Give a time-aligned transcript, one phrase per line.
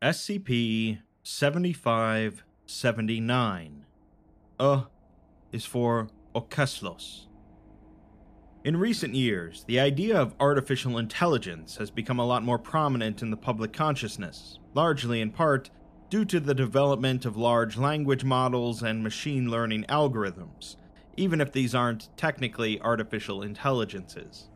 [0.00, 3.84] SCP 7579.
[4.60, 4.82] Uh
[5.50, 7.26] is for Ørkesløs.
[8.64, 13.32] In recent years, the idea of artificial intelligence has become a lot more prominent in
[13.32, 15.68] the public consciousness, largely in part
[16.10, 20.76] due to the development of large language models and machine learning algorithms,
[21.16, 24.48] even if these aren't technically artificial intelligences.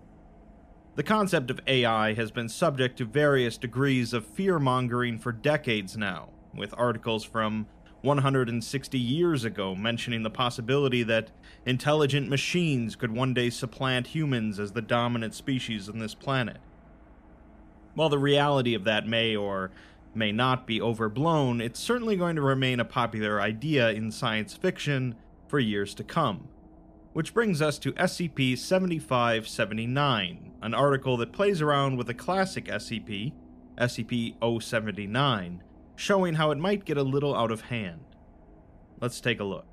[0.94, 5.96] The concept of AI has been subject to various degrees of fear mongering for decades
[5.96, 7.66] now, with articles from
[8.02, 11.30] 160 years ago mentioning the possibility that
[11.64, 16.58] intelligent machines could one day supplant humans as the dominant species on this planet.
[17.94, 19.70] While the reality of that may or
[20.14, 25.14] may not be overblown, it's certainly going to remain a popular idea in science fiction
[25.48, 26.48] for years to come.
[27.12, 33.34] Which brings us to SCP 7579, an article that plays around with a classic SCP,
[33.76, 35.62] SCP 079,
[35.94, 38.00] showing how it might get a little out of hand.
[38.98, 39.66] Let's take a look.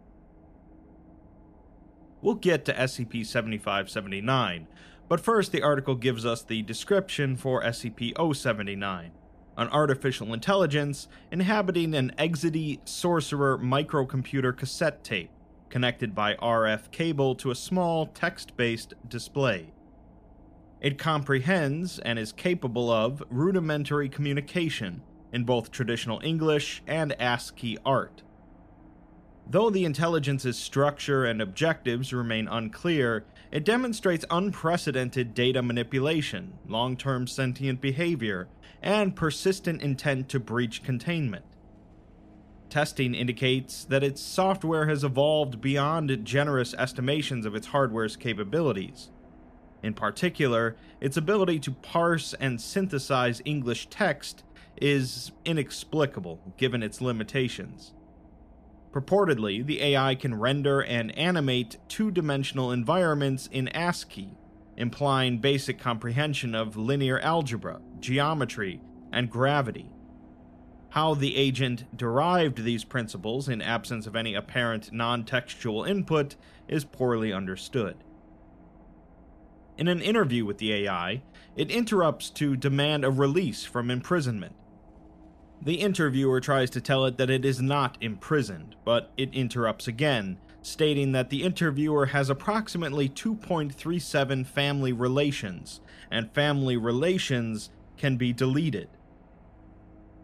[2.21, 4.67] We'll get to SCP 7579,
[5.07, 9.11] but first the article gives us the description for SCP 079
[9.57, 15.31] an artificial intelligence inhabiting an Exidy Sorcerer microcomputer cassette tape
[15.69, 19.71] connected by RF cable to a small text based display.
[20.81, 25.01] It comprehends and is capable of rudimentary communication
[25.33, 28.23] in both traditional English and ASCII art.
[29.51, 37.25] Though the intelligence's structure and objectives remain unclear, it demonstrates unprecedented data manipulation, long term
[37.25, 38.47] sentient behavior,
[38.81, 41.45] and persistent intent to breach containment.
[42.69, 49.09] Testing indicates that its software has evolved beyond generous estimations of its hardware's capabilities.
[49.81, 54.43] In particular, its ability to parse and synthesize English text
[54.79, 57.93] is inexplicable given its limitations.
[58.91, 64.37] Purportedly, the AI can render and animate two dimensional environments in ASCII,
[64.77, 68.81] implying basic comprehension of linear algebra, geometry,
[69.11, 69.91] and gravity.
[70.91, 76.35] How the agent derived these principles in absence of any apparent non textual input
[76.67, 77.97] is poorly understood.
[79.77, 81.21] In an interview with the AI,
[81.55, 84.55] it interrupts to demand a release from imprisonment.
[85.61, 90.37] The interviewer tries to tell it that it is not imprisoned, but it interrupts again,
[90.61, 98.89] stating that the interviewer has approximately 2.37 family relations, and family relations can be deleted.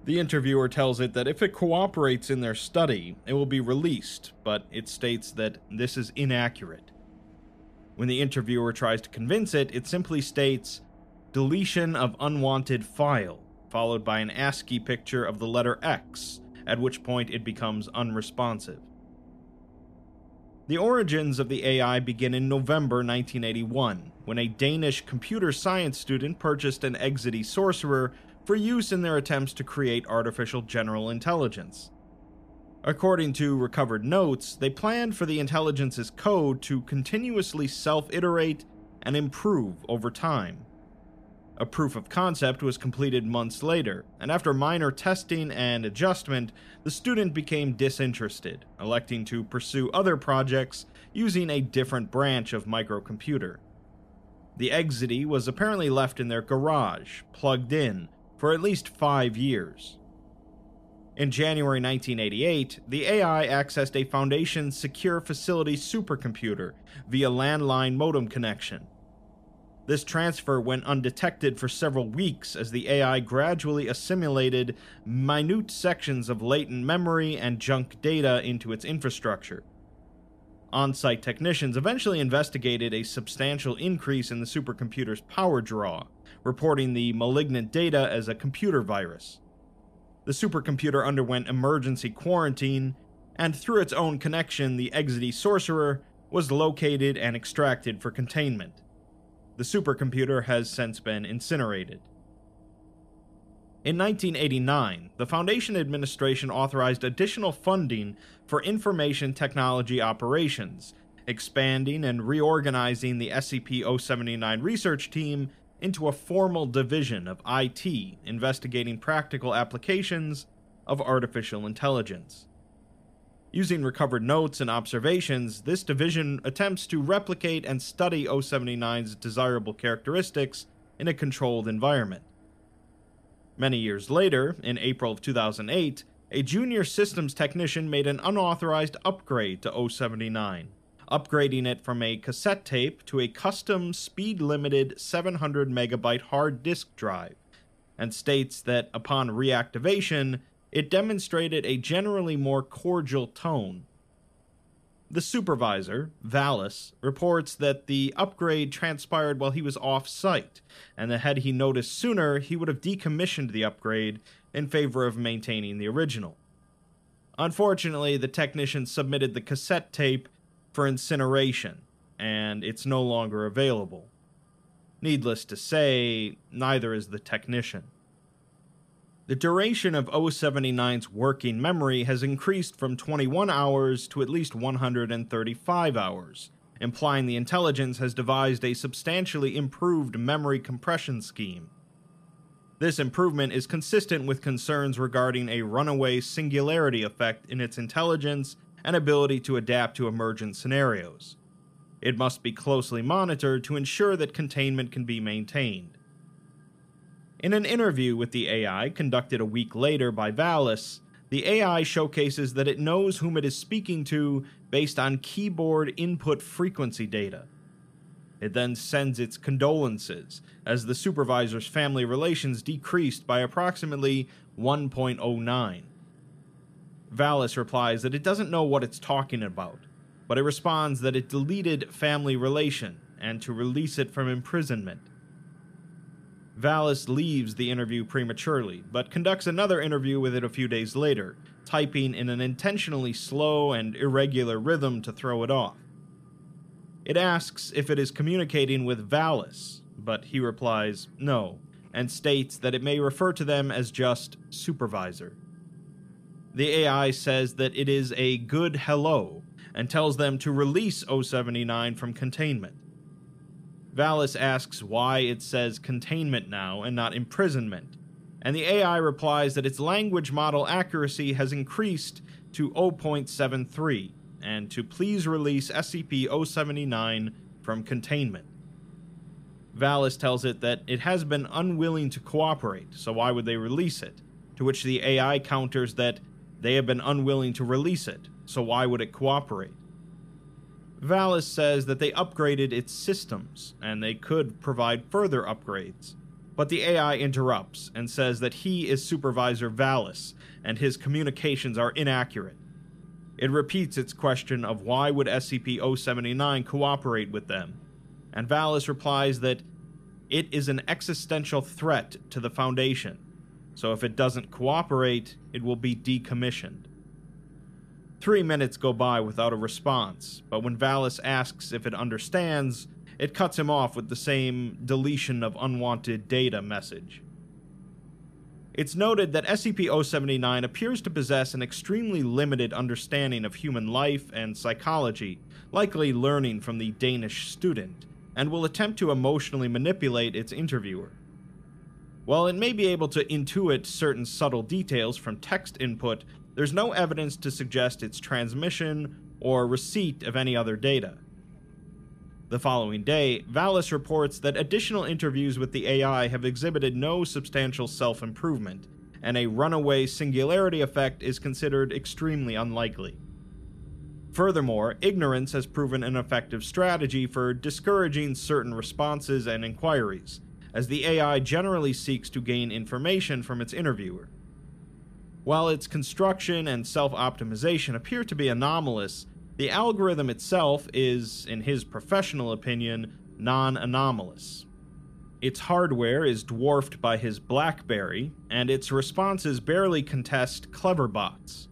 [0.05, 4.33] The interviewer tells it that if it cooperates in their study, it will be released,
[4.43, 6.91] but it states that this is inaccurate.
[7.95, 10.81] When the interviewer tries to convince it, it simply states,
[11.33, 13.39] deletion of unwanted file,
[13.69, 18.79] followed by an ASCII picture of the letter X, at which point it becomes unresponsive.
[20.67, 26.38] The origins of the AI begin in November 1981, when a Danish computer science student
[26.38, 28.13] purchased an Exidy sorcerer
[28.45, 31.91] for use in their attempts to create artificial general intelligence.
[32.83, 38.63] According to recovered notes, they planned for the intelligence's code to continuously self iterate
[39.01, 40.66] and improve over time.
[41.57, 46.51] A proof of concept was completed months later, and after minor testing and adjustment,
[46.83, 53.56] the student became disinterested, electing to pursue other projects using a different branch of microcomputer.
[54.57, 59.97] The Exidy was apparently left in their garage, plugged in, for at least five years.
[61.18, 66.74] In January 1988, the AI accessed a Foundation Secure Facility supercomputer
[67.07, 68.88] via landline modem connection.
[69.88, 74.75] This transfer went undetected for several weeks as the AI gradually assimilated
[75.06, 79.63] minute sections of latent memory and junk data into its infrastructure.
[80.74, 86.07] On site technicians eventually investigated a substantial increase in the supercomputer's power draw,
[86.45, 89.39] reporting the malignant data as a computer virus.
[90.23, 92.95] The supercomputer underwent emergency quarantine,
[93.36, 98.74] and through its own connection, the Exidy Sorcerer was located and extracted for containment.
[99.57, 102.00] The supercomputer has since been incinerated.
[103.83, 110.94] In 1989, the Foundation administration authorized additional funding for information technology operations,
[111.27, 115.50] expanding and reorganizing the SCP 079 research team
[115.81, 117.86] into a formal division of IT
[118.25, 120.48] investigating practical applications
[120.88, 122.48] of artificial intelligence.
[123.51, 130.68] Using recovered notes and observations, this division attempts to replicate and study 079's desirable characteristics
[131.00, 132.24] in a controlled environment.
[133.57, 139.62] Many years later, in April of 2008, a junior systems technician made an unauthorized upgrade
[139.62, 140.68] to 079,
[141.12, 146.96] upgrading it from a cassette tape to a custom speed limited 700 megabyte hard disk
[146.96, 147.36] drive,
[147.98, 150.40] and states that upon reactivation,
[150.72, 153.86] it demonstrated a generally more cordial tone.
[155.10, 160.62] The supervisor, Vallis, reports that the upgrade transpired while he was off site,
[160.98, 164.19] and that had he noticed sooner, he would have decommissioned the upgrade
[164.54, 166.36] in favor of maintaining the original.
[167.38, 170.28] Unfortunately, the technician submitted the cassette tape
[170.75, 171.81] for incineration,
[172.19, 174.10] and it's no longer available.
[175.01, 177.83] Needless to say, neither is the technician.
[179.27, 185.98] The duration of 079's working memory has increased from 21 hours to at least 135
[185.98, 191.69] hours, implying the intelligence has devised a substantially improved memory compression scheme.
[192.80, 198.95] This improvement is consistent with concerns regarding a runaway singularity effect in its intelligence and
[198.95, 201.37] ability to adapt to emergent scenarios.
[202.01, 205.97] It must be closely monitored to ensure that containment can be maintained.
[207.39, 212.53] In an interview with the AI conducted a week later by Vallis, the AI showcases
[212.53, 217.45] that it knows whom it is speaking to based on keyboard input frequency data.
[218.39, 224.29] It then sends its condolences, as the supervisor's family relations decreased by approximately
[224.59, 225.81] 1.09.
[227.15, 229.79] Vallis replies that it doesn't know what it's talking about,
[230.27, 235.00] but it responds that it deleted family relation and to release it from imprisonment.
[236.57, 241.38] Vallis leaves the interview prematurely, but conducts another interview with it a few days later,
[241.63, 245.77] typing in an intentionally slow and irregular rhythm to throw it off.
[247.06, 251.59] It asks if it is communicating with Vallis, but he replies no,
[251.94, 255.38] and states that it may refer to them as just supervisor.
[256.56, 259.44] The AI says that it is a good hello
[259.74, 262.78] and tells them to release 079 from containment.
[263.94, 267.98] Valis asks why it says containment now and not imprisonment,
[268.42, 272.22] and the AI replies that its language model accuracy has increased
[272.54, 278.46] to 0.73 and to please release SCP 079 from containment.
[279.78, 284.02] Valis tells it that it has been unwilling to cooperate, so why would they release
[284.02, 284.22] it?
[284.56, 286.22] To which the AI counters that
[286.65, 289.73] they have been unwilling to release it, so why would it cooperate?
[291.00, 296.15] Vallis says that they upgraded its systems, and they could provide further upgrades.
[296.56, 300.33] But the AI interrupts and says that he is Supervisor Vallis,
[300.63, 302.56] and his communications are inaccurate.
[303.38, 307.79] It repeats its question of why would SCP-079 cooperate with them,
[308.33, 309.61] and Vallis replies that
[310.29, 313.19] it is an existential threat to the Foundation,
[313.75, 316.86] so if it doesn't cooperate, it will be decommissioned.
[318.22, 322.88] Three minutes go by without a response, but when Valis asks if it understands,
[323.19, 327.22] it cuts him off with the same deletion of unwanted data message.
[328.74, 334.30] It's noted that SCP 079 appears to possess an extremely limited understanding of human life
[334.33, 335.39] and psychology,
[335.71, 338.06] likely learning from the Danish student,
[338.36, 341.12] and will attempt to emotionally manipulate its interviewer.
[342.25, 346.24] While it may be able to intuit certain subtle details from text input,
[346.56, 351.19] there's no evidence to suggest its transmission or receipt of any other data.
[352.49, 357.88] The following day, Vallis reports that additional interviews with the AI have exhibited no substantial
[357.88, 358.88] self improvement,
[359.21, 363.18] and a runaway singularity effect is considered extremely unlikely.
[364.31, 370.42] Furthermore, ignorance has proven an effective strategy for discouraging certain responses and inquiries,
[370.75, 374.29] as the AI generally seeks to gain information from its interviewer.
[375.45, 381.61] While its construction and self optimization appear to be anomalous, the algorithm itself is, in
[381.61, 384.65] his professional opinion, non anomalous.
[385.41, 391.67] Its hardware is dwarfed by his Blackberry, and its responses barely contest Cleverbots.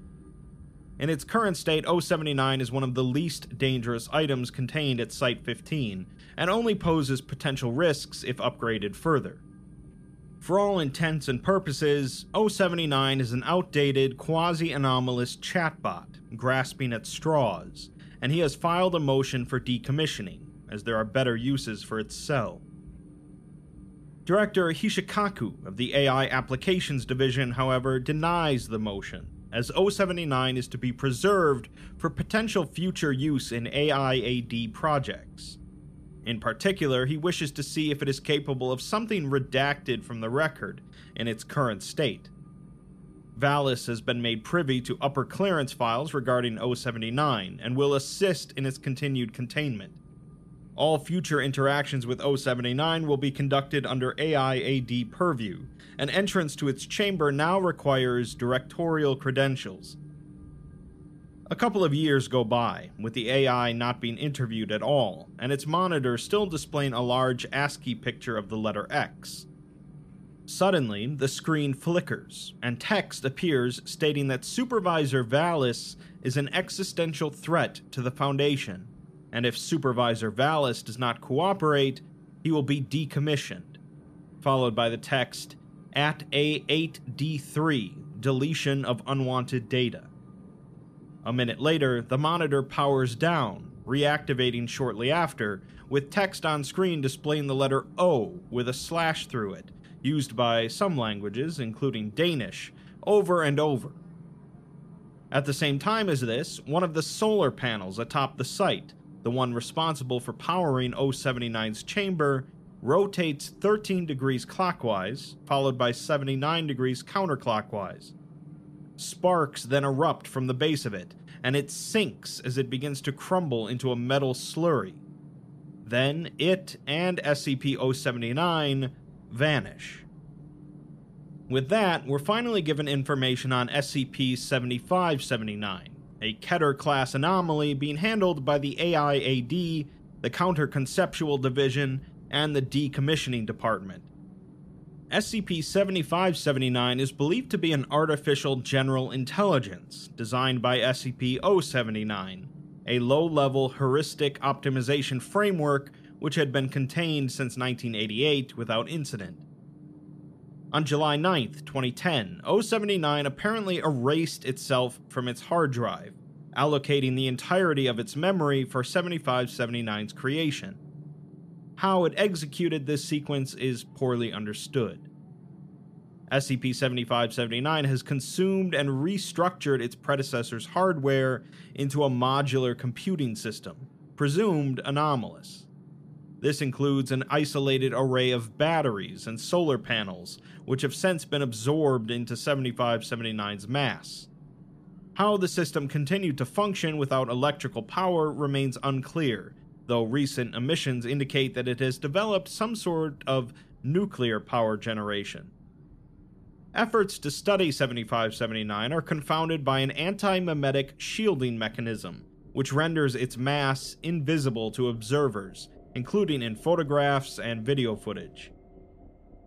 [1.00, 5.44] In its current state, 079 is one of the least dangerous items contained at Site
[5.44, 6.06] 15,
[6.38, 9.40] and only poses potential risks if upgraded further.
[10.40, 17.90] For all intents and purposes, 079 is an outdated, quasi anomalous chatbot grasping at straws,
[18.22, 22.16] and he has filed a motion for decommissioning, as there are better uses for its
[22.16, 22.62] cell.
[24.26, 30.78] Director Hishikaku of the AI Applications Division, however, denies the motion, as 079 is to
[30.78, 35.60] be preserved for potential future use in AIAD projects.
[36.26, 40.30] In particular, he wishes to see if it is capable of something redacted from the
[40.30, 40.82] record
[41.16, 42.30] in its current state.
[43.38, 48.66] Valis has been made privy to upper clearance files regarding 079 and will assist in
[48.66, 49.94] its continued containment.
[50.76, 55.66] All future interactions with 079 will be conducted under AIAD purview,
[56.00, 59.98] and entrance to its chamber now requires directorial credentials.
[61.52, 65.52] A couple of years go by, with the AI not being interviewed at all, and
[65.52, 69.46] its monitor still displaying a large ASCII picture of the letter X.
[70.46, 77.82] Suddenly, the screen flickers, and text appears stating that Supervisor Valis is an existential threat
[77.92, 78.88] to the Foundation,
[79.34, 82.02] and if Supervisor Valis does not cooperate,
[82.44, 83.78] he will be decommissioned.
[84.42, 85.56] Followed by the text,
[85.94, 90.04] at A8D3, deletion of unwanted data.
[91.26, 97.48] A minute later, the monitor powers down, reactivating shortly after, with text on screen displaying
[97.48, 99.72] the letter O with a slash through it,
[100.04, 102.72] used by some languages, including Danish,
[103.08, 103.94] over and over.
[105.32, 109.32] At the same time as this, one of the solar panels atop the site, the
[109.32, 112.46] one responsible for powering 079's chamber,
[112.82, 118.12] rotates 13 degrees clockwise, followed by 79 degrees counterclockwise.
[118.98, 123.12] Sparks then erupt from the base of it, and it sinks as it begins to
[123.12, 124.94] crumble into a metal slurry.
[125.86, 128.92] Then it and SCP 079
[129.32, 130.04] vanish.
[131.50, 135.90] With that, we're finally given information on SCP 7579,
[136.24, 139.88] a Keter class anomaly being handled by the AIAD,
[140.22, 142.00] the Counter Conceptual Division,
[142.32, 144.02] and the Decommissioning Department.
[145.12, 152.48] SCP 7579 is believed to be an artificial general intelligence designed by SCP 079,
[152.88, 159.38] a low level heuristic optimization framework which had been contained since 1988 without incident.
[160.74, 166.16] On July 9, 2010, 079 apparently erased itself from its hard drive,
[166.58, 170.76] allocating the entirety of its memory for 7579's creation.
[171.76, 175.10] How it executed this sequence is poorly understood.
[176.32, 181.44] SCP 7579 has consumed and restructured its predecessor's hardware
[181.76, 183.76] into a modular computing system,
[184.16, 185.68] presumed anomalous.
[186.44, 192.12] This includes an isolated array of batteries and solar panels, which have since been absorbed
[192.12, 194.28] into 7579's mass.
[195.14, 199.56] How the system continued to function without electrical power remains unclear,
[199.88, 205.50] though recent emissions indicate that it has developed some sort of nuclear power generation.
[206.76, 213.38] Efforts to study 7579 are confounded by an anti memetic shielding mechanism, which renders its
[213.38, 218.52] mass invisible to observers including in photographs and video footage.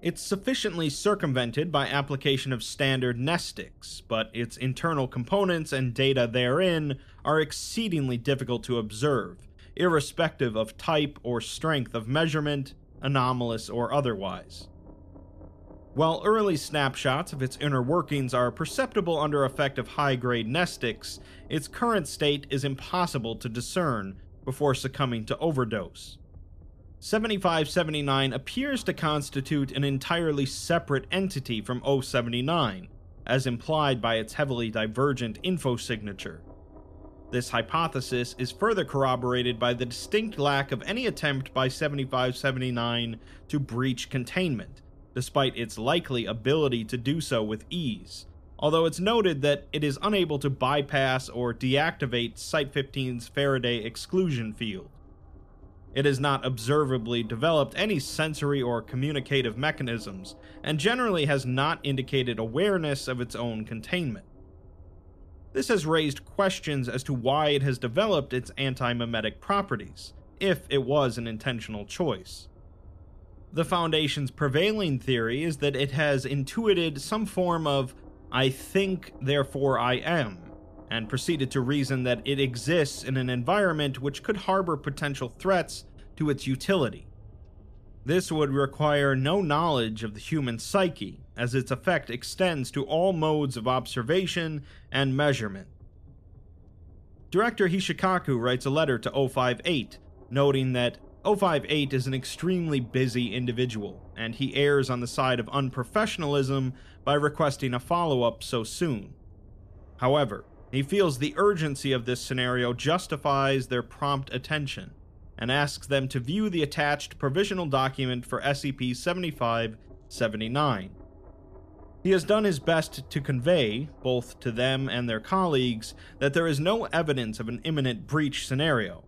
[0.03, 6.99] It's sufficiently circumvented by application of standard mnestics, but its internal components and data therein
[7.25, 14.69] are exceedingly difficult to observe, irrespective of type or strength of measurement, anomalous or otherwise.
[15.95, 21.21] While early snapshots of its inner workings are perceptible under effect of high grade mnestics,
[21.49, 26.19] its current state is impossible to discern before succumbing to overdose.
[26.99, 32.89] 7579 appears to constitute an entirely separate entity from 079,
[33.27, 36.41] as implied by its heavily divergent info signature.
[37.33, 43.59] This hypothesis is further corroborated by the distinct lack of any attempt by 7579 to
[43.59, 44.81] breach containment,
[45.15, 48.25] despite its likely ability to do so with ease,
[48.59, 54.55] although it's noted that it is unable to bypass or deactivate Site 15's Faraday exclusion
[54.55, 54.89] field.
[55.97, 62.39] It has not observably developed any sensory or communicative mechanisms, and generally has not indicated
[62.39, 64.27] awareness of its own containment.
[65.55, 70.67] This has raised questions as to why it has developed its anti memetic properties, if
[70.69, 72.49] it was an intentional choice.
[73.51, 77.95] The Foundation's prevailing theory is that it has intuited some form of
[78.31, 80.46] I think, therefore I am,
[80.91, 85.85] and proceeded to reason that it exists in an environment which could harbor potential threats
[86.17, 87.07] to its utility.
[88.05, 93.13] This would require no knowledge of the human psyche, as its effect extends to all
[93.13, 94.63] modes of observation
[94.93, 95.67] and measurement.
[97.31, 99.99] Director Hishikaku writes a letter to O5-8,
[100.31, 105.47] noting that O5-8 is an extremely busy individual, and he errs on the side of
[105.47, 106.73] unprofessionalism
[107.05, 109.15] by requesting a follow up so soon.
[109.97, 110.45] However,
[110.77, 114.91] he feels the urgency of this scenario justifies their prompt attention.
[115.39, 120.91] and asks them to view the attached provisional document for SCP 7579.
[122.03, 126.47] He has done his best to convey, both to them and their colleagues, that there
[126.47, 129.05] is no evidence of an imminent breach scenario.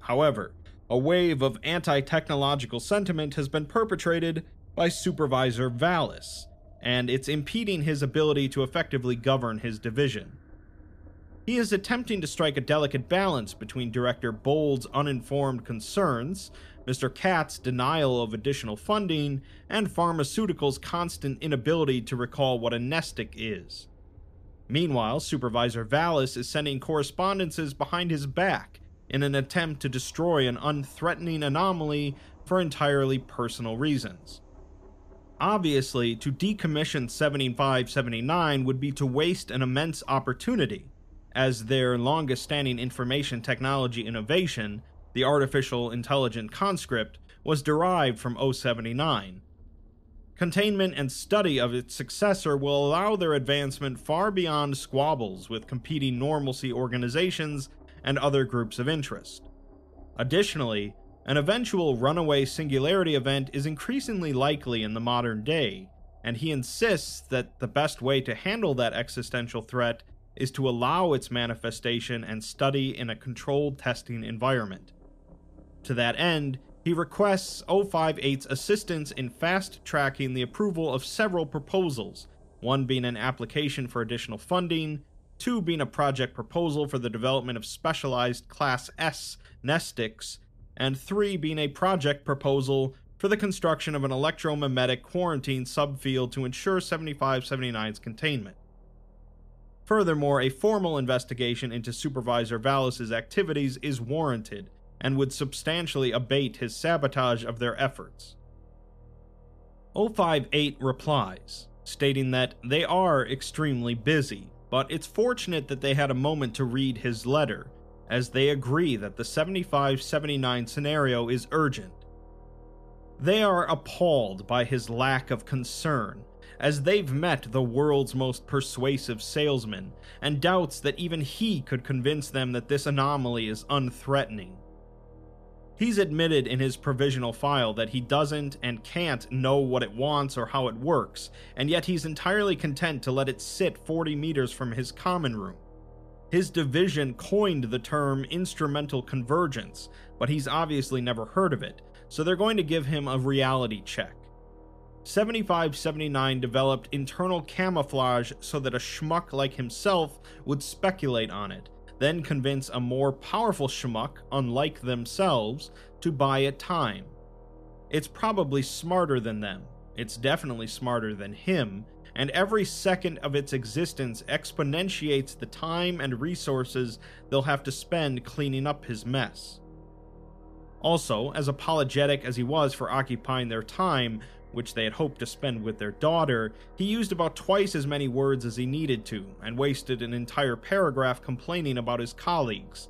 [0.00, 0.52] However,
[0.90, 6.46] a wave of anti technological sentiment has been perpetrated by Supervisor Valis,
[6.80, 10.38] and it's impeding his ability to effectively govern his division.
[11.46, 16.50] He is attempting to strike a delicate balance between Director Bold's uninformed concerns,
[16.88, 17.08] Mr.
[17.08, 23.86] Katz's denial of additional funding, and Pharmaceutical's constant inability to recall what a mnestic is.
[24.68, 30.56] Meanwhile, Supervisor Valis is sending correspondences behind his back in an attempt to destroy an
[30.56, 34.40] unthreatening anomaly for entirely personal reasons.
[35.40, 40.86] Obviously, to decommission 7579 would be to waste an immense opportunity,
[41.36, 49.42] as their longest standing information technology innovation, the artificial intelligent conscript, was derived from 079.
[50.34, 56.18] Containment and study of its successor will allow their advancement far beyond squabbles with competing
[56.18, 57.68] normalcy organizations
[58.02, 59.48] and other groups of interest.
[60.18, 60.94] Additionally,
[61.26, 65.90] an eventual runaway singularity event is increasingly likely in the modern day,
[66.24, 70.02] and he insists that the best way to handle that existential threat
[70.36, 74.92] is to allow its manifestation and study in a controlled testing environment.
[75.84, 82.26] To that end, he requests O5-8's assistance in fast tracking the approval of several proposals,
[82.60, 85.02] one being an application for additional funding,
[85.38, 90.38] two being a project proposal for the development of specialized Class S mnestics,
[90.76, 96.44] and three being a project proposal for the construction of an electromimetic quarantine subfield to
[96.44, 98.56] ensure 7579's containment.
[99.86, 104.68] Furthermore, a formal investigation into Supervisor Valis's activities is warranted
[105.00, 108.34] and would substantially abate his sabotage of their efforts.
[109.94, 116.14] O5-8 replies, stating that they are extremely busy, but it's fortunate that they had a
[116.14, 117.68] moment to read his letter,
[118.10, 121.92] as they agree that the 75 79 scenario is urgent.
[123.20, 126.24] They are appalled by his lack of concern,
[126.60, 129.92] as they've met the world's most persuasive salesman,
[130.22, 134.52] and doubts that even he could convince them that this anomaly is unthreatening.
[135.78, 140.38] He's admitted in his provisional file that he doesn't and can't know what it wants
[140.38, 144.50] or how it works, and yet he's entirely content to let it sit 40 meters
[144.52, 145.56] from his common room.
[146.32, 152.24] His division coined the term instrumental convergence, but he's obviously never heard of it, so
[152.24, 154.14] they're going to give him a reality check.
[155.06, 161.68] 7579 developed internal camouflage so that a schmuck like himself would speculate on it,
[162.00, 167.04] then convince a more powerful schmuck, unlike themselves, to buy it time.
[167.88, 169.62] It's probably smarter than them.
[169.96, 171.84] It's definitely smarter than him,
[172.16, 176.98] and every second of its existence exponentiates the time and resources
[177.30, 179.60] they'll have to spend cleaning up his mess.
[180.80, 184.20] Also, as apologetic as he was for occupying their time,
[184.56, 188.08] which they had hoped to spend with their daughter, he used about twice as many
[188.08, 192.88] words as he needed to, and wasted an entire paragraph complaining about his colleagues.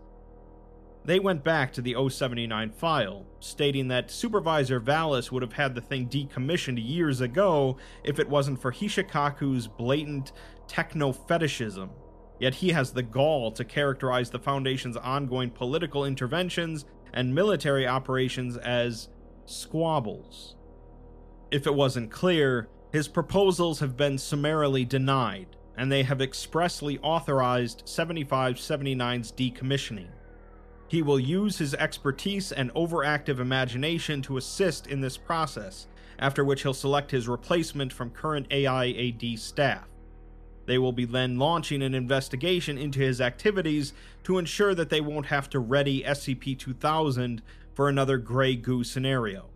[1.04, 5.80] They went back to the 079 file, stating that Supervisor Valis would have had the
[5.80, 10.32] thing decommissioned years ago if it wasn't for Hishikaku's blatant
[10.68, 11.90] techno fetishism.
[12.38, 18.56] Yet he has the gall to characterize the Foundation's ongoing political interventions and military operations
[18.56, 19.08] as
[19.46, 20.55] squabbles.
[21.50, 27.84] If it wasn't clear, his proposals have been summarily denied, and they have expressly authorized
[27.86, 30.08] 7579's decommissioning.
[30.88, 35.86] He will use his expertise and overactive imagination to assist in this process,
[36.18, 39.86] after which he'll select his replacement from current AIAD staff.
[40.66, 43.92] They will be then launching an investigation into his activities
[44.24, 47.40] to ensure that they won't have to ready SCP 2000
[47.72, 49.48] for another Grey Goo scenario.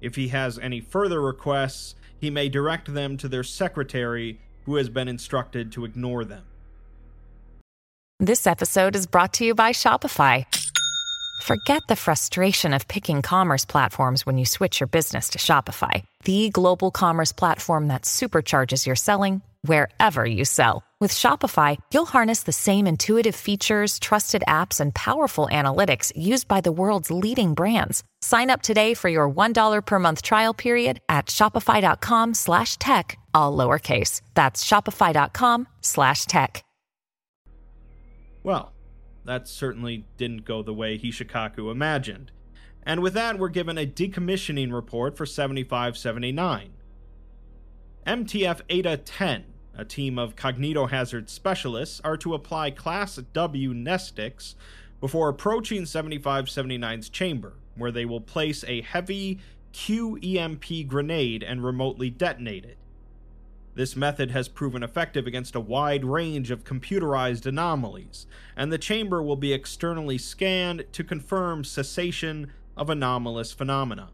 [0.00, 4.88] If he has any further requests, he may direct them to their secretary, who has
[4.88, 6.44] been instructed to ignore them.
[8.20, 10.44] This episode is brought to you by Shopify.
[11.42, 16.50] Forget the frustration of picking commerce platforms when you switch your business to Shopify, the
[16.50, 20.82] global commerce platform that supercharges your selling wherever you sell.
[21.00, 26.60] With Shopify, you'll harness the same intuitive features, trusted apps, and powerful analytics used by
[26.60, 28.02] the world's leading brands.
[28.20, 33.56] Sign up today for your $1 per month trial period at shopify.com slash tech, all
[33.56, 34.22] lowercase.
[34.34, 36.64] That's shopify.com slash tech.
[38.42, 38.72] Well,
[39.24, 42.32] that certainly didn't go the way Hishikaku imagined.
[42.82, 46.70] And with that, we're given a decommissioning report for 7579.
[48.04, 49.44] MTF Eta 10,
[49.78, 54.56] a team of cognitohazard specialists, are to apply Class W mnestics
[55.00, 59.38] before approaching 7579's chamber, where they will place a heavy
[59.72, 62.76] QEMP grenade and remotely detonate it.
[63.76, 69.22] This method has proven effective against a wide range of computerized anomalies, and the chamber
[69.22, 74.10] will be externally scanned to confirm cessation of anomalous phenomena.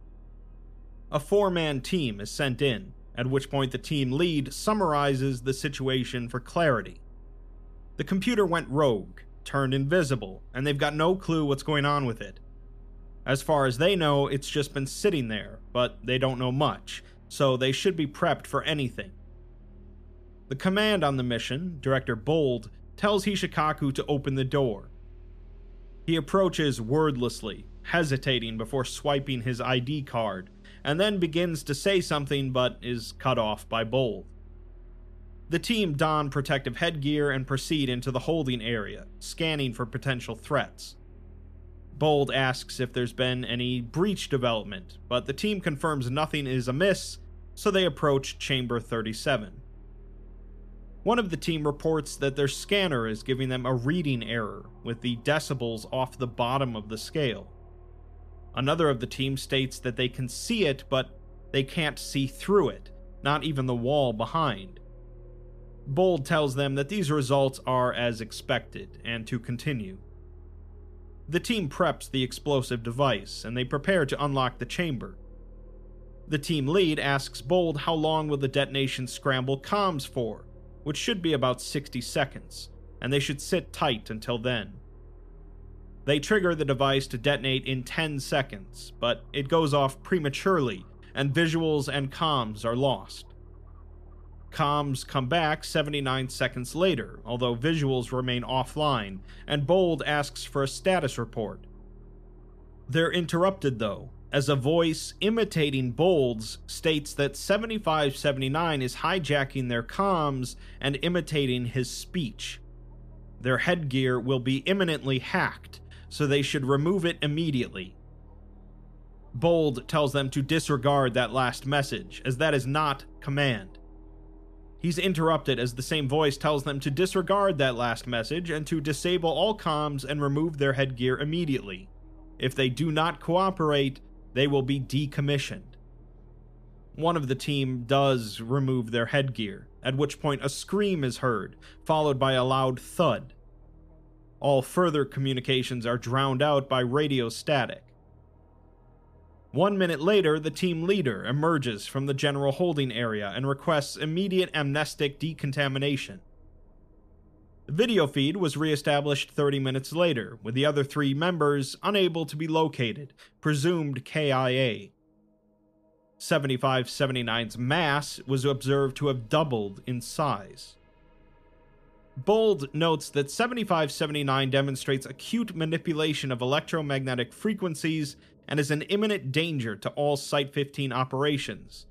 [1.10, 5.54] A four man team is sent in, at which point the team lead summarizes the
[5.54, 7.00] situation for clarity.
[7.96, 12.20] The computer went rogue, turned invisible, and they've got no clue what's going on with
[12.20, 12.40] it.
[13.26, 17.02] As far as they know, it's just been sitting there, but they don't know much,
[17.28, 19.12] so they should be prepped for anything.
[20.48, 24.90] The command on the mission, Director Bold, tells Hishikaku to open the door.
[26.06, 30.50] He approaches wordlessly, hesitating before swiping his ID card,
[30.84, 34.26] and then begins to say something but is cut off by Bold.
[35.48, 40.96] The team don protective headgear and proceed into the holding area, scanning for potential threats.
[41.96, 47.18] Bold asks if there's been any breach development, but the team confirms nothing is amiss,
[47.54, 49.60] so they approach Chamber 37.
[51.04, 55.02] One of the team reports that their scanner is giving them a reading error, with
[55.02, 57.53] the decibels off the bottom of the scale.
[58.54, 61.10] Another of the team states that they can see it, but
[61.52, 62.90] they can't see through it,
[63.22, 64.80] not even the wall behind.
[65.86, 69.98] Bold tells them that these results are as expected and to continue.
[71.28, 75.16] The team preps the explosive device, and they prepare to unlock the chamber.
[76.26, 80.44] The team lead asks Bold how long will the detonation scramble comms for,
[80.82, 84.74] which should be about 60 seconds, and they should sit tight until then.
[86.04, 91.32] They trigger the device to detonate in 10 seconds, but it goes off prematurely, and
[91.32, 93.26] visuals and comms are lost.
[94.50, 100.68] Comms come back 79 seconds later, although visuals remain offline, and Bold asks for a
[100.68, 101.60] status report.
[102.88, 110.56] They're interrupted, though, as a voice imitating Bold's states that 7579 is hijacking their comms
[110.80, 112.60] and imitating his speech.
[113.40, 115.80] Their headgear will be imminently hacked,
[116.14, 117.96] so they should remove it immediately.
[119.34, 123.80] Bold tells them to disregard that last message, as that is not command.
[124.78, 128.80] He's interrupted as the same voice tells them to disregard that last message and to
[128.80, 131.88] disable all comms and remove their headgear immediately.
[132.38, 134.00] If they do not cooperate,
[134.34, 135.74] they will be decommissioned.
[136.94, 141.56] One of the team does remove their headgear, at which point a scream is heard,
[141.84, 143.34] followed by a loud thud.
[144.44, 147.82] All further communications are drowned out by radio static.
[149.52, 154.50] One minute later, the team leader emerges from the general holding area and requests immediate
[154.52, 156.20] amnestic decontamination.
[157.64, 162.36] The video feed was reestablished 30 minutes later, with the other three members unable to
[162.36, 164.90] be located, presumed KIA.
[166.18, 170.76] 7579's mass was observed to have doubled in size.
[172.16, 179.74] Bold notes that 7579 demonstrates acute manipulation of electromagnetic frequencies and is an imminent danger
[179.74, 181.86] to all Site 15 operations.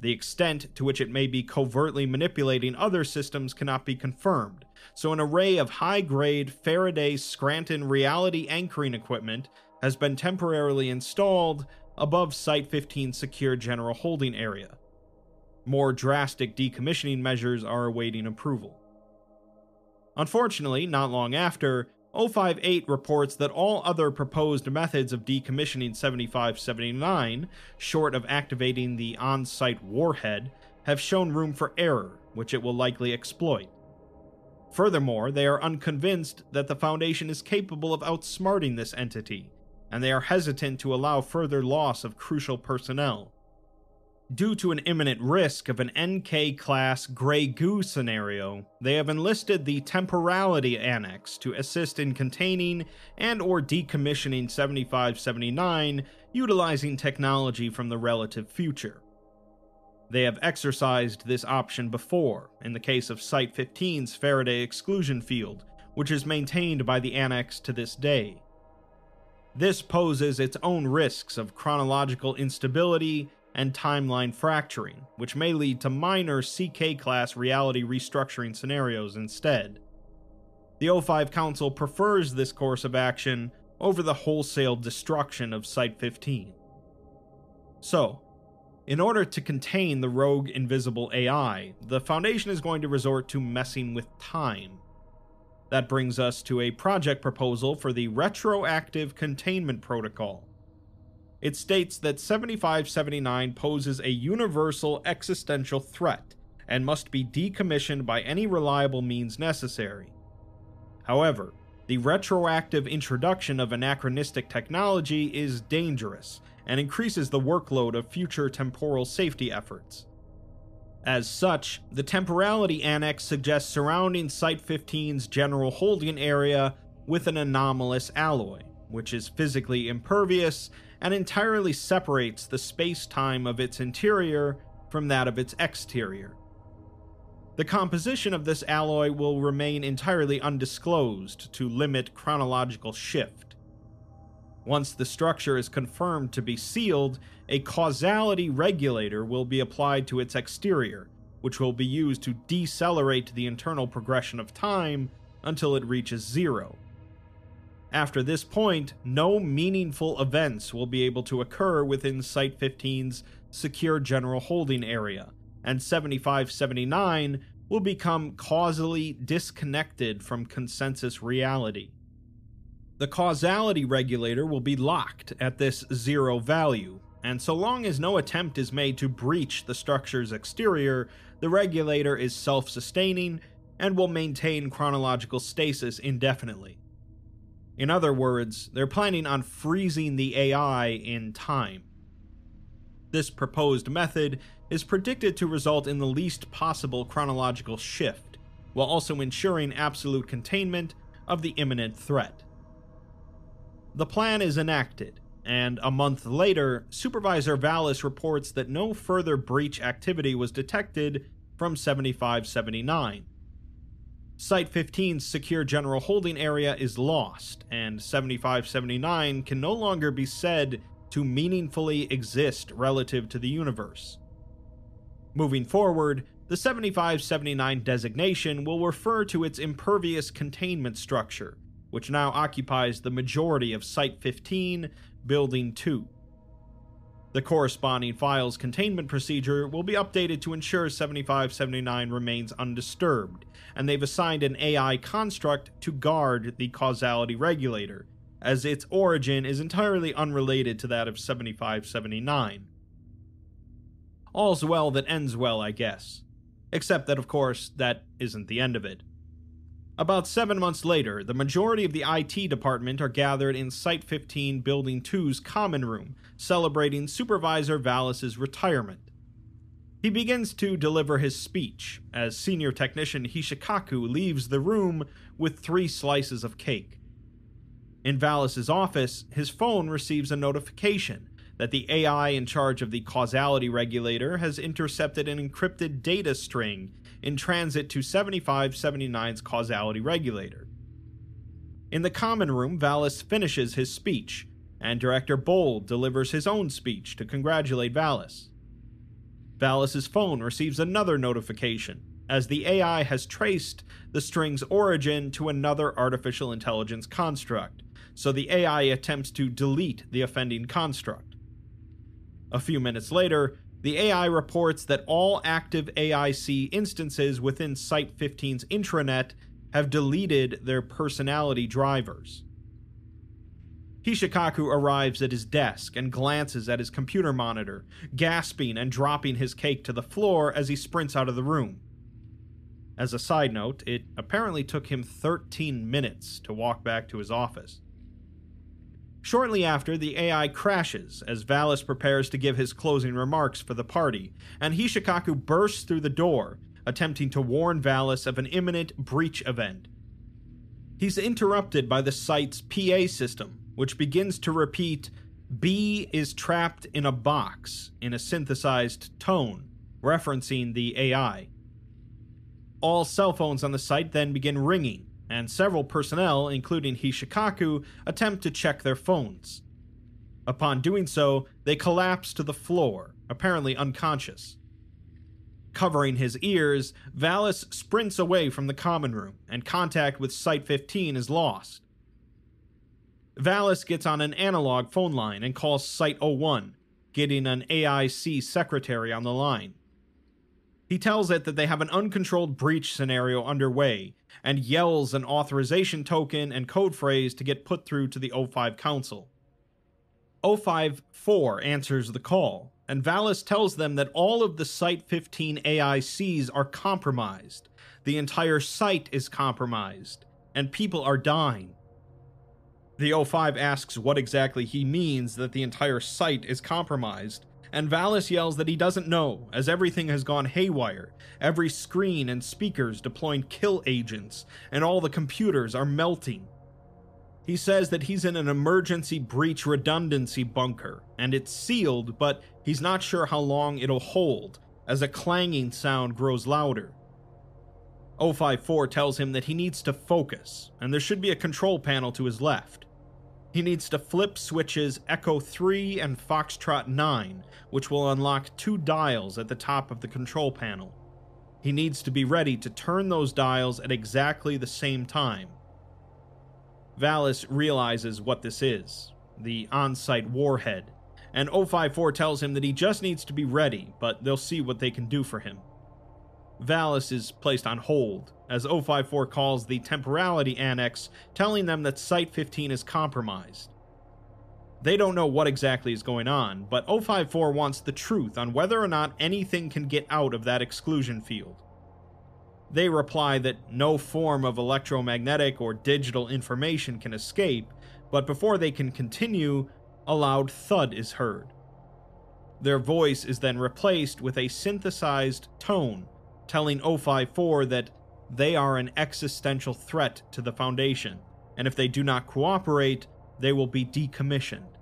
[0.00, 5.12] The extent to which it may be covertly manipulating other systems cannot be confirmed, so
[5.12, 9.48] an array of high grade Faraday Scranton reality anchoring equipment
[9.82, 11.64] has been temporarily installed
[11.96, 14.76] above Site 15's secure general holding area.
[15.64, 18.80] More drastic decommissioning measures are awaiting approval.
[20.16, 28.14] Unfortunately, not long after, O5-8 reports that all other proposed methods of decommissioning 7579, short
[28.14, 30.52] of activating the on site warhead,
[30.84, 33.68] have shown room for error, which it will likely exploit.
[34.72, 39.50] Furthermore, they are unconvinced that the Foundation is capable of outsmarting this entity,
[39.90, 43.32] and they are hesitant to allow further loss of crucial personnel.
[44.32, 49.64] Due to an imminent risk of an NK class Grey Goo scenario, they have enlisted
[49.64, 52.86] the Temporality Annex to assist in containing
[53.18, 59.02] and or decommissioning 7579 utilizing technology from the relative future.
[60.08, 65.64] They have exercised this option before in the case of Site 15's Faraday exclusion field,
[65.92, 68.40] which is maintained by the Annex to this day.
[69.54, 75.90] This poses its own risks of chronological instability and timeline fracturing, which may lead to
[75.90, 79.78] minor CK class reality restructuring scenarios instead.
[80.80, 86.52] the O5 Council prefers this course of action over the wholesale destruction of Site 15.
[87.80, 88.20] So,
[88.86, 93.40] in order to contain the rogue invisible AI, the Foundation is going to resort to
[93.40, 94.78] messing with time.
[95.70, 100.46] That brings us to a project proposal for the Retroactive Containment Protocol.
[101.44, 106.34] It states that 7579 poses a universal existential threat
[106.66, 110.14] and must be decommissioned by any reliable means necessary.
[111.02, 111.52] However,
[111.86, 119.04] the retroactive introduction of anachronistic technology is dangerous and increases the workload of future temporal
[119.04, 120.06] safety efforts.
[121.04, 126.74] As such, the Temporality Annex suggests surrounding Site 15's general holding area
[127.06, 130.70] with an anomalous alloy, which is physically impervious
[131.04, 134.56] and entirely separates the space time of its interior
[134.88, 136.34] from that of its exterior.
[137.56, 143.54] The composition of this alloy will remain entirely undisclosed to limit chronological shift.
[144.64, 147.18] Once the structure is confirmed to be sealed,
[147.50, 151.08] a causality regulator will be applied to its exterior,
[151.42, 155.10] which will be used to decelerate the internal progression of time
[155.42, 156.78] until it reaches zero.
[157.94, 164.00] After this point, no meaningful events will be able to occur within Site 15's secure
[164.00, 165.30] general holding area,
[165.62, 171.92] and 7579 will become causally disconnected from consensus reality.
[172.98, 178.16] The causality regulator will be locked at this zero value, and so long as no
[178.16, 183.40] attempt is made to breach the structure's exterior, the regulator is self sustaining
[183.78, 186.76] and will maintain chronological stasis indefinitely.
[187.76, 191.82] In other words, they're planning on freezing the AI in time.
[193.10, 194.38] This proposed method
[194.70, 198.38] is predicted to result in the least possible chronological shift,
[198.72, 200.94] while also ensuring absolute containment
[201.26, 202.42] of the imminent threat.
[203.94, 209.80] The plan is enacted, and a month later, Supervisor Vallis reports that no further breach
[209.80, 213.26] activity was detected from 7579.
[214.36, 220.82] Site 15's secure general holding area is lost, and 7579 can no longer be said
[221.10, 224.18] to meaningfully exist relative to the universe.
[225.34, 231.56] Moving forward, the 7579 designation will refer to its impervious containment structure,
[231.90, 234.90] which now occupies the majority of Site 15,
[235.26, 236.08] Building 2.
[237.32, 243.44] The corresponding file's containment procedure will be updated to ensure 7579 remains undisturbed,
[243.76, 248.06] and they've assigned an AI construct to guard the causality regulator,
[248.40, 252.66] as its origin is entirely unrelated to that of 7579.
[254.32, 256.22] All's well that ends well, I guess.
[256.72, 259.02] Except that, of course, that isn't the end of it.
[259.96, 264.60] About seven months later, the majority of the IT department are gathered in Site 15
[264.60, 268.98] Building 2's common room, celebrating Supervisor Vallis's retirement.
[270.04, 275.04] He begins to deliver his speech as senior technician Hishikaku leaves the room
[275.38, 276.98] with three slices of cake.
[278.04, 283.00] In Vallis's office, his phone receives a notification that the AI in charge of the
[283.00, 290.68] causality regulator has intercepted an encrypted data string in transit to 7579's causality regulator.
[291.90, 294.46] In the common room, Vallis finishes his speech,
[294.78, 298.50] and Director Bold delivers his own speech to congratulate Vallis.
[299.56, 305.96] Vallis's phone receives another notification, as the AI has traced the string's origin to another
[305.98, 307.82] artificial intelligence construct,
[308.14, 311.34] so the AI attempts to delete the offending construct.
[312.50, 318.64] A few minutes later, the AI reports that all active AIC instances within Site 15's
[318.66, 319.32] intranet
[319.72, 322.44] have deleted their personality drivers.
[324.04, 329.54] Hishikaku arrives at his desk and glances at his computer monitor, gasping and dropping his
[329.54, 331.80] cake to the floor as he sprints out of the room.
[332.98, 337.30] As a side note, it apparently took him 13 minutes to walk back to his
[337.30, 337.80] office.
[339.22, 343.82] Shortly after, the AI crashes as Vallis prepares to give his closing remarks for the
[343.82, 349.42] party, and Hishikaku bursts through the door, attempting to warn Vallis of an imminent breach
[349.46, 349.88] event.
[350.98, 355.10] He's interrupted by the site's PA system, which begins to repeat,
[355.60, 359.68] B is trapped in a box, in a synthesized tone,
[360.02, 361.48] referencing the AI.
[362.80, 368.42] All cell phones on the site then begin ringing, and several personnel, including Hishikaku, attempt
[368.42, 369.62] to check their phones.
[370.46, 374.56] Upon doing so, they collapse to the floor, apparently unconscious.
[375.72, 381.16] Covering his ears, Valis sprints away from the common room, and contact with Site 15
[381.16, 381.80] is lost.
[383.36, 386.76] Valis gets on an analog phone line and calls Site 01,
[387.12, 389.74] getting an AIC secretary on the line.
[390.86, 396.04] He tells it that they have an uncontrolled breach scenario underway and yells an authorization
[396.04, 399.28] token and code phrase to get put through to the O5 Council.
[400.44, 406.50] O5-4 answers the call, and Valis tells them that all of the Site 15 AICs
[406.54, 407.70] are compromised.
[408.04, 411.74] The entire site is compromised, and people are dying.
[412.96, 418.30] The O5 asks what exactly he means that the entire site is compromised, and Valis
[418.30, 421.12] yells that he doesn't know, as everything has gone haywire.
[421.40, 426.46] Every screen and speakers deploying kill agents, and all the computers are melting.
[427.44, 432.80] He says that he's in an emergency breach redundancy bunker, and it's sealed, but he's
[432.80, 436.92] not sure how long it'll hold, as a clanging sound grows louder.
[438.20, 442.12] 054 tells him that he needs to focus, and there should be a control panel
[442.12, 442.83] to his left.
[443.54, 449.38] He needs to flip switches Echo 3 and Foxtrot 9, which will unlock two dials
[449.38, 450.92] at the top of the control panel.
[451.62, 455.50] He needs to be ready to turn those dials at exactly the same time.
[456.98, 460.90] Valis realizes what this is the on site warhead,
[461.32, 464.80] and 054 tells him that he just needs to be ready, but they'll see what
[464.80, 465.58] they can do for him.
[466.64, 472.32] Valis is placed on hold, as 054 calls the Temporality Annex, telling them that Site
[472.32, 473.70] 15 is compromised.
[474.82, 478.82] They don't know what exactly is going on, but 054 wants the truth on whether
[478.82, 481.56] or not anything can get out of that exclusion field.
[482.70, 487.72] They reply that no form of electromagnetic or digital information can escape,
[488.10, 489.70] but before they can continue,
[490.06, 491.48] a loud thud is heard.
[492.60, 496.08] Their voice is then replaced with a synthesized tone
[496.46, 497.90] telling 054 that
[498.30, 501.18] they are an existential threat to the Foundation,
[501.56, 503.06] and if they do not cooperate,
[503.38, 504.76] they will be decommissioned.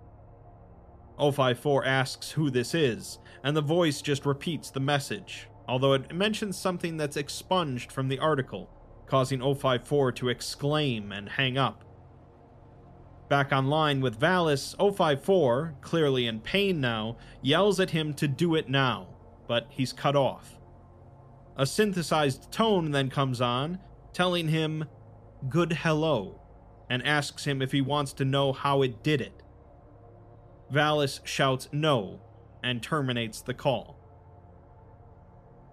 [1.18, 6.56] 054 asks who this is, and the voice just repeats the message, although it mentions
[6.56, 8.70] something that's expunged from the article,
[9.06, 11.84] causing 054 to exclaim and hang up.
[13.28, 18.68] Back online with Valis, 054, clearly in pain now, yells at him to do it
[18.68, 19.08] now,
[19.46, 20.58] but he's cut off.
[21.56, 23.78] A synthesized tone then comes on,
[24.12, 24.84] telling him,
[25.48, 26.40] Good hello,
[26.88, 29.42] and asks him if he wants to know how it did it.
[30.72, 32.20] Valis shouts no
[32.62, 33.98] and terminates the call.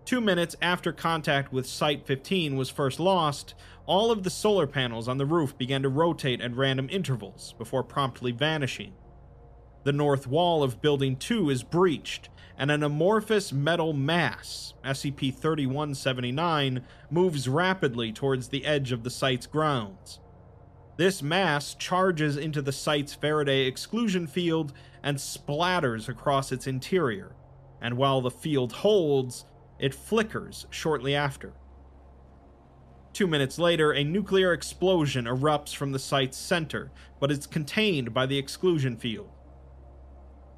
[0.04, 3.54] Two minutes after contact with Site 15 was first lost,
[3.86, 7.84] all of the solar panels on the roof began to rotate at random intervals before
[7.84, 8.94] promptly vanishing.
[9.84, 16.84] The north wall of Building 2 is breached, and an amorphous metal mass, SCP 3179,
[17.10, 20.20] moves rapidly towards the edge of the site's grounds.
[20.98, 27.34] This mass charges into the site's Faraday exclusion field and splatters across its interior,
[27.80, 29.46] and while the field holds,
[29.80, 31.54] it flickers shortly after.
[33.13, 38.26] Two minutes later, a nuclear explosion erupts from the site's center, but is contained by
[38.26, 39.32] the exclusion field.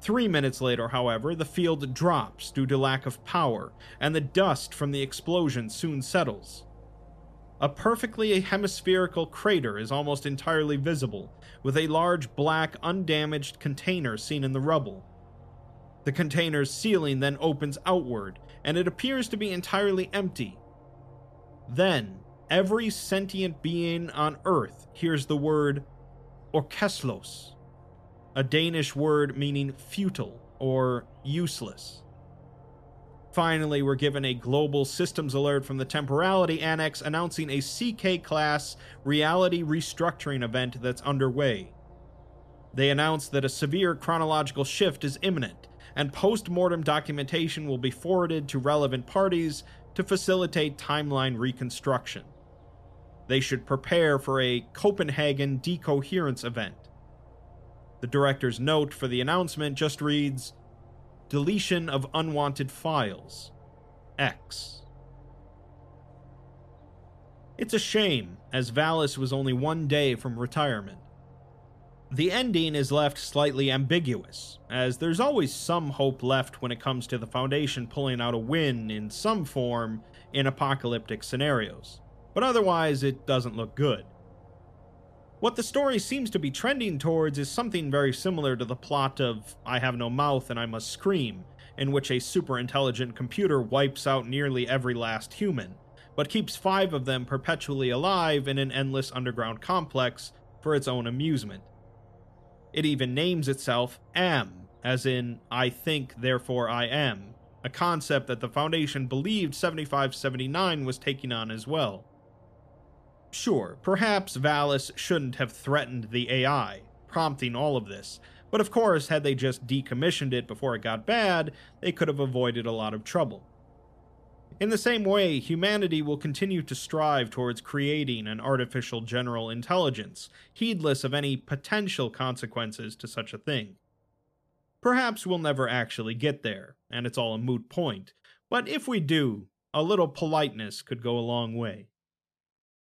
[0.02, 4.74] Three minutes later, however, the field drops due to lack of power, and the dust
[4.74, 6.64] from the explosion soon settles.
[7.60, 14.42] A perfectly hemispherical crater is almost entirely visible, with a large black, undamaged container seen
[14.42, 15.06] in the rubble.
[16.04, 20.58] The container's ceiling then opens outward, and it appears to be entirely empty.
[21.68, 22.18] Then,
[22.50, 25.84] every sentient being on Earth hears the word
[26.52, 27.54] Ørkesløs
[28.34, 32.02] a Danish word meaning futile or useless.
[33.32, 38.76] Finally, we're given a global systems alert from the Temporality Annex announcing a CK class
[39.04, 41.72] reality restructuring event that's underway.
[42.74, 47.90] They announce that a severe chronological shift is imminent, and post mortem documentation will be
[47.90, 49.64] forwarded to relevant parties
[49.94, 52.24] to facilitate timeline reconstruction.
[53.28, 56.74] They should prepare for a Copenhagen decoherence event
[58.02, 60.52] the director's note for the announcement just reads
[61.28, 63.52] Deletion of unwanted files.
[64.18, 64.82] X.
[67.56, 70.98] It's a shame, as Valis was only one day from retirement.
[72.10, 77.06] The ending is left slightly ambiguous, as there's always some hope left when it comes
[77.06, 80.02] to the Foundation pulling out a win in some form
[80.32, 82.00] in apocalyptic scenarios,
[82.34, 84.04] but otherwise it doesn't look good.
[85.42, 89.20] What the story seems to be trending towards is something very similar to the plot
[89.20, 91.42] of I Have No Mouth and I Must Scream,
[91.76, 95.74] in which a super intelligent computer wipes out nearly every last human,
[96.14, 101.08] but keeps five of them perpetually alive in an endless underground complex for its own
[101.08, 101.64] amusement.
[102.72, 107.34] It even names itself Am, as in, I think, therefore I am,
[107.64, 112.11] a concept that the Foundation believed 7579 was taking on as well.
[113.32, 118.20] Sure, perhaps Valis shouldn't have threatened the AI, prompting all of this,
[118.50, 122.20] but of course, had they just decommissioned it before it got bad, they could have
[122.20, 123.42] avoided a lot of trouble.
[124.60, 130.28] In the same way, humanity will continue to strive towards creating an artificial general intelligence,
[130.52, 133.76] heedless of any potential consequences to such a thing.
[134.82, 138.12] Perhaps we'll never actually get there, and it's all a moot point,
[138.50, 141.86] but if we do, a little politeness could go a long way.